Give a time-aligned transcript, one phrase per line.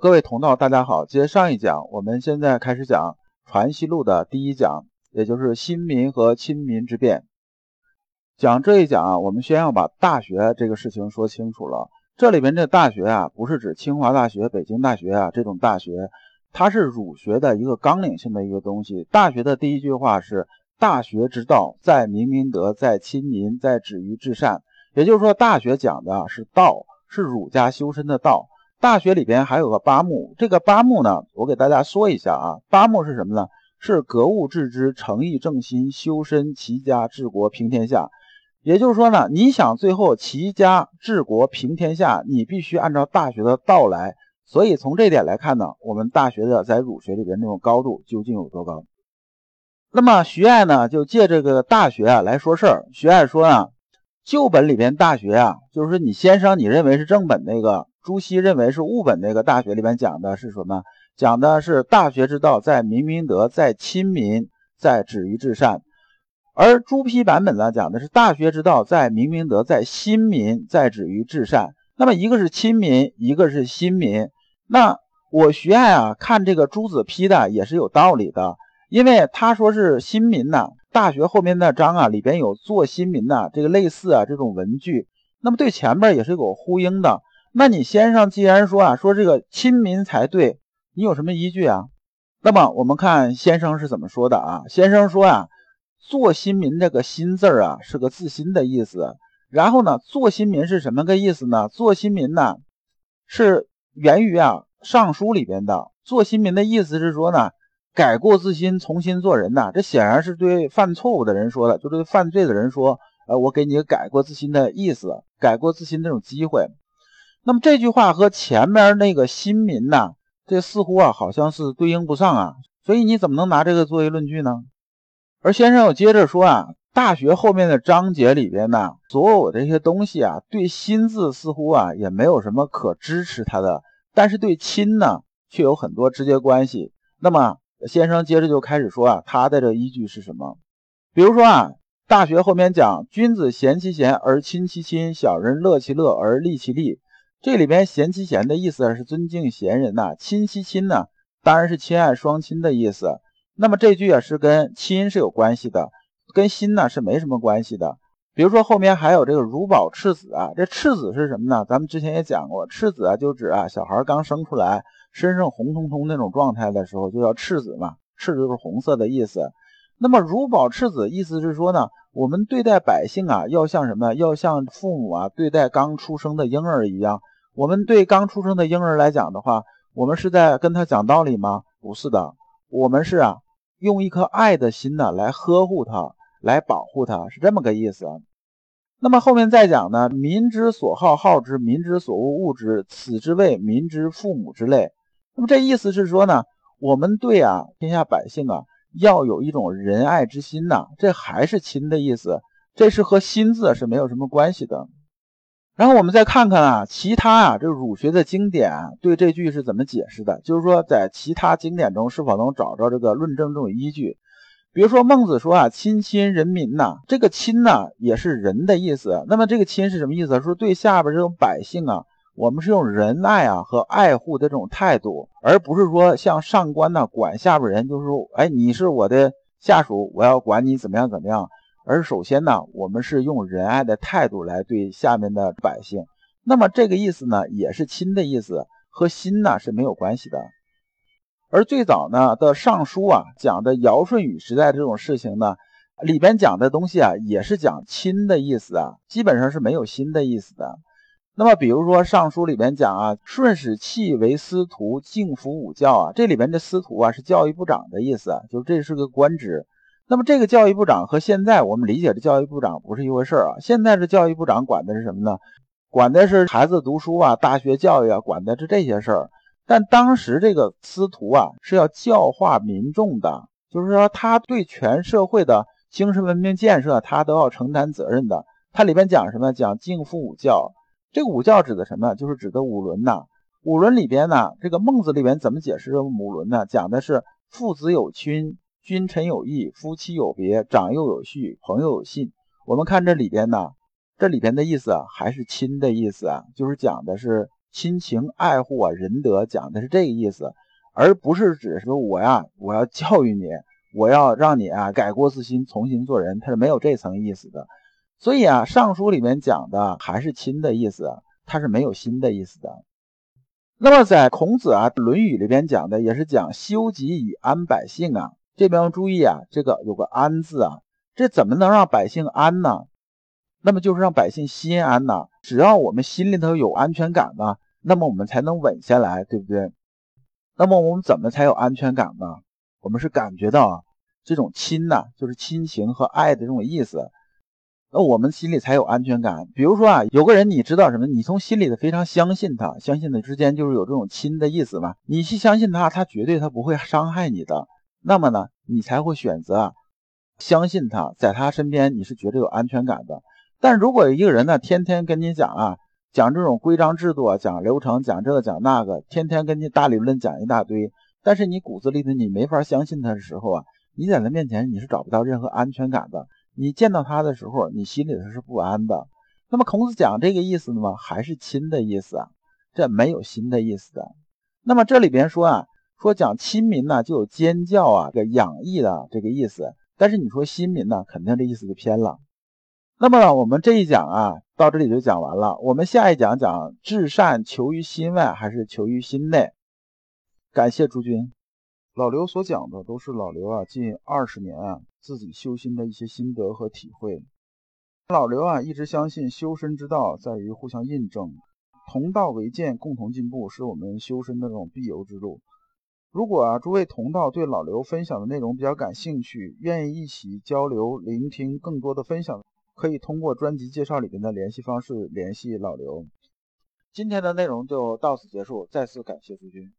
[0.00, 1.06] 各位同道，大家好。
[1.06, 3.16] 接上一讲，我们现在开始讲
[3.50, 7.24] 《传习录》的第一讲，也就是新民和亲民之变。
[8.36, 11.90] 讲这一讲啊，我们先要把大学这个事情说清楚了。
[12.16, 16.08] 这里边这大学啊，不是指清华大学、北京大学啊这种大学，
[16.52, 19.08] 它是儒学的一个纲领性的一个东西。
[19.10, 20.46] 大学的第一句话是
[20.78, 24.62] “大学之道，在明明德，在亲民，在止于至善”。
[24.94, 28.46] 也就是说，大学讲的是道，是儒家修身的道。
[28.80, 32.58] 大学里边还有个八目，这个八目呢，我给大家说一下啊。
[32.70, 33.48] 八目是什么呢？
[33.80, 38.08] 是格物致知、诚意正心、修身齐家治国平天下。
[38.62, 44.14] 也就是说呢，你想最后齐家治国平天下，你必须按照大学的道来。
[44.44, 48.84] 所以从这点来看呢，我们大学的在儒学里边那种高度究竟有多高？
[49.90, 52.84] 那么徐爱呢，就借这个大学啊来说事儿。
[52.92, 53.68] 徐爱说啊，
[54.24, 57.87] 旧本里边大学啊，就是你先生你认为是正本那个。
[58.04, 60.82] 朱熹认为是物本那个大学里面讲的是什么？
[61.16, 65.82] 讲的是大学之道，在明明德，在亲民，在止于至善。
[66.54, 71.74] 而朱批版本呢，讲的是大学之道，在明明德，在亲民，在止于至善。
[71.96, 74.28] 那么一个是亲民，一个是新民。
[74.68, 74.96] 那
[75.32, 78.56] 我徐爱啊，看这个朱子批的也是有道理的，
[78.88, 85.08] 因为他说是新民呐，大学后面的章啊，里边有做新民呐，这个类似啊这种文句，
[85.42, 87.22] 那么对前面也是有呼应的。
[87.52, 90.60] 那你先生既然说啊，说这个亲民才对，
[90.94, 91.84] 你有什么依据啊？
[92.40, 94.62] 那么我们看先生是怎么说的啊？
[94.68, 95.48] 先生说啊，
[95.98, 99.16] 做新民这个“新”字啊，是个自新的意思。
[99.50, 101.68] 然后呢，做新民是什么个意思呢？
[101.68, 102.56] 做新民呢，
[103.26, 105.90] 是源于啊《尚书》里边的。
[106.04, 107.50] 做新民的意思是说呢，
[107.94, 109.70] 改过自新，重新做人呐。
[109.74, 116.68] 这显然是对犯错误的人说的，就对犯罪的人说，呃，我给你个改过自新的意思，改过自新那种机会。
[117.48, 120.10] 那么这句话和前面那个新民呐，
[120.46, 122.54] 这似乎啊好像是对应不上啊，
[122.84, 124.50] 所以你怎么能拿这个作为论据呢？
[125.40, 133.82] 而先生又接着说啊，大学后面的章节里边呢，所有这些东西啊，对新字似乎啊也没有什么可支持它的，
[134.12, 136.92] 但是对亲呢却有很多直接关系。
[137.18, 140.58] 那么先生接着就开始说啊，他的这依据是什么？
[141.14, 141.70] 比如说啊，
[142.06, 147.00] 大学后面讲君子贤其贤而亲其亲，小人乐其乐而利其利。
[147.40, 151.04] 这里边贤妻贤的意思是尊敬贤人呐，亲戚亲呢，
[151.44, 153.20] 当然是亲爱双亲的意思。
[153.54, 155.90] 那么这句啊是跟亲是有关系的，
[156.34, 157.96] 跟心呢是没什么关系的。
[158.34, 161.64] 比如说后面还有这个如保赤子啊，这赤子是什么呢？
[161.68, 164.82] 咱们之前也讲过，赤子啊就指啊小孩刚生出来，
[165.12, 169.52] 身上红彤彤那种状态的时候，就叫赤子嘛，赤就是红色的意思。
[169.96, 171.86] 那么如保赤子，意思是说呢，
[172.18, 174.12] 我们对待百姓啊，要像什么？
[174.12, 177.20] 要像父母啊对待刚出生的婴儿一样。
[177.54, 179.62] 我们对刚出生的婴儿来讲的话，
[179.94, 181.62] 我们是在跟他讲道理吗？
[181.80, 182.34] 不是的，
[182.70, 183.36] 我们是啊，
[183.78, 188.04] 用一颗爱的心呢来呵护他，来保护他，是这么个意思。
[188.98, 194.90] 那么后面再讲呢，民之所好好之，民之所恶恶之，此之谓民之父母之类。
[195.36, 196.42] 那么这意思是说呢，
[196.80, 198.64] 我们对啊天下百姓啊。
[198.92, 202.40] 要有一种仁爱之心呐，这还是亲的意思，
[202.74, 204.88] 这是和心字是没有什么关系的。
[205.76, 210.40] 然后我们再看看啊，其他啊，这儒学的经典对这句是怎么解释的？
[210.42, 214.16] 就是说，在其他经典中是否能找着这个论证这种依据？
[214.72, 219.24] 比如说孟子说啊，亲亲人民呐，这个亲呐也是人的意思。
[219.28, 220.40] 那么这个亲是什么意思？
[220.42, 222.04] 说对下边这种百姓啊。
[222.38, 231.48] 我们是用仁爱啊和爱护的这种态度，而不是说像上官呢管下边人，就是说，哎，你是我的下属，我要管你怎么样怎么样。
[231.84, 236.04] 而首先呢，我们是用仁爱的态度来对下面的百姓。
[236.44, 240.38] 那么这个意思呢，也是亲的意思，和心呢是没有关系的。
[241.50, 245.56] 而最早呢的尚书啊讲的尧舜禹时代这种事情呢，
[246.00, 250.78] 里边讲的东西啊也是讲亲的意思啊，基本上是没有心的意思的。
[251.40, 259.64] 那么，比如说《尚书》里边讲啊，舜使契为司徒，敬服五教啊，这里边的司徒啊是教育部长的意思，就这是个官职。
[260.08, 263.54] 那么这个教育部长和现在我们理解的教育部长不是一回事啊。
[263.60, 265.38] 现在的教育部长管的是什么呢？
[265.90, 269.30] 管的是孩子读书啊，大学教育啊，管的是这些事儿。
[269.64, 278.44] 但当时这个司徒啊是要教化民众的，就是说他对全社会的精神文明建设，他都要承担责任的。
[278.72, 279.52] 它里边讲什么？
[279.52, 280.72] 讲敬父武教。
[281.12, 282.14] 这个五教指的什么？
[282.14, 283.22] 就是指的五伦呐。
[283.64, 286.66] 五伦里边呢，这个孟子里边怎么解释这五伦呢？
[286.66, 292.32] 讲的是父子有亲，君臣有义，夫妻有别，长幼有序，朋友有信。
[292.66, 293.70] 我们看这里边呢，
[294.18, 300.52] 这里边的意思啊，还是亲的意思啊，就是讲的是亲情爱护啊，仁德，讲的是这个意思，
[300.94, 303.44] 而不是指说我呀，我要教育你，
[303.94, 307.66] 我要让你啊改过自新，重新做人，它是没有这层意思的。
[308.20, 311.08] 所以啊，《尚书》里面讲的还是亲的意思，
[311.46, 312.84] 它是没有心的意思的。
[313.76, 320.80] 那么在孔子啊《论语》里边讲的也是讲修己以安百姓啊，这边要注意啊，这个有个安字啊，
[321.14, 322.86] 这怎么能让百姓安呢？
[323.62, 325.28] 那么就是让百姓心安呐。
[325.42, 329.72] 只要我们心里头有安全感呢，那么我们才能稳下来，对不对？
[330.56, 332.26] 那么我们怎么才有安全感呢？
[332.80, 333.82] 我们是感觉到啊，
[334.24, 337.12] 这种亲呐，就是亲情和爱的这种意思。
[337.90, 339.48] 那我们心里才有安全感。
[339.54, 341.06] 比如说啊，有个人你知道什么？
[341.06, 344.94] 你从心里的非常相信他，相信的之间就是有这种亲的意思嘛。
[345.06, 347.66] 你去相信他，他绝对他不会伤害你的。
[348.02, 349.72] 那么呢，你才会选择
[350.38, 353.22] 相信他，在他身边你是绝对有安全感的。
[353.58, 355.76] 但如果一个人呢，天天跟你讲啊，
[356.12, 360.92] 讲这种规章制度啊，讲流程，讲这个讲那个，天天跟你大理论讲一大堆，
[361.22, 363.64] 但是你骨子里头你没法相信他的时候啊，
[363.96, 366.26] 你在他面前你是找不到任何安全感的。
[366.58, 369.06] 你见到他的时候，你心里头是不安的。
[369.48, 370.96] 那么孔子讲这个意思呢吗？
[370.96, 372.28] 还是亲的意思啊？
[372.74, 374.08] 这没有心的意思的。
[374.62, 375.66] 那么这里边说啊，
[376.02, 379.72] 说讲亲民呢，就有兼教啊，这个养义的这个意思。
[379.96, 382.18] 但是你说亲民呢，肯定这意思就偏了。
[382.98, 385.56] 那么我们这一讲啊，到这里就讲完了。
[385.58, 389.52] 我们下一讲讲至善求于心外还是求于心内？
[390.52, 391.32] 感谢诸君。
[391.94, 397.22] 老刘所讲的都是老刘啊近二十年啊自己修心的一些心得和体会。
[398.08, 401.34] 老刘啊一直相信修身之道在于互相印证，
[401.90, 405.40] 同道为鉴，共同进步是我们修身的这种必由之路。
[406.10, 412.42] 如果啊诸位同道对老刘分享的内容比较感兴趣，愿意一起交流、聆听更多的分享，
[412.74, 416.06] 可以通过专辑介绍里边的联系方式联系老刘。
[416.94, 419.70] 今天的内容就到此结束，再次感谢诸君。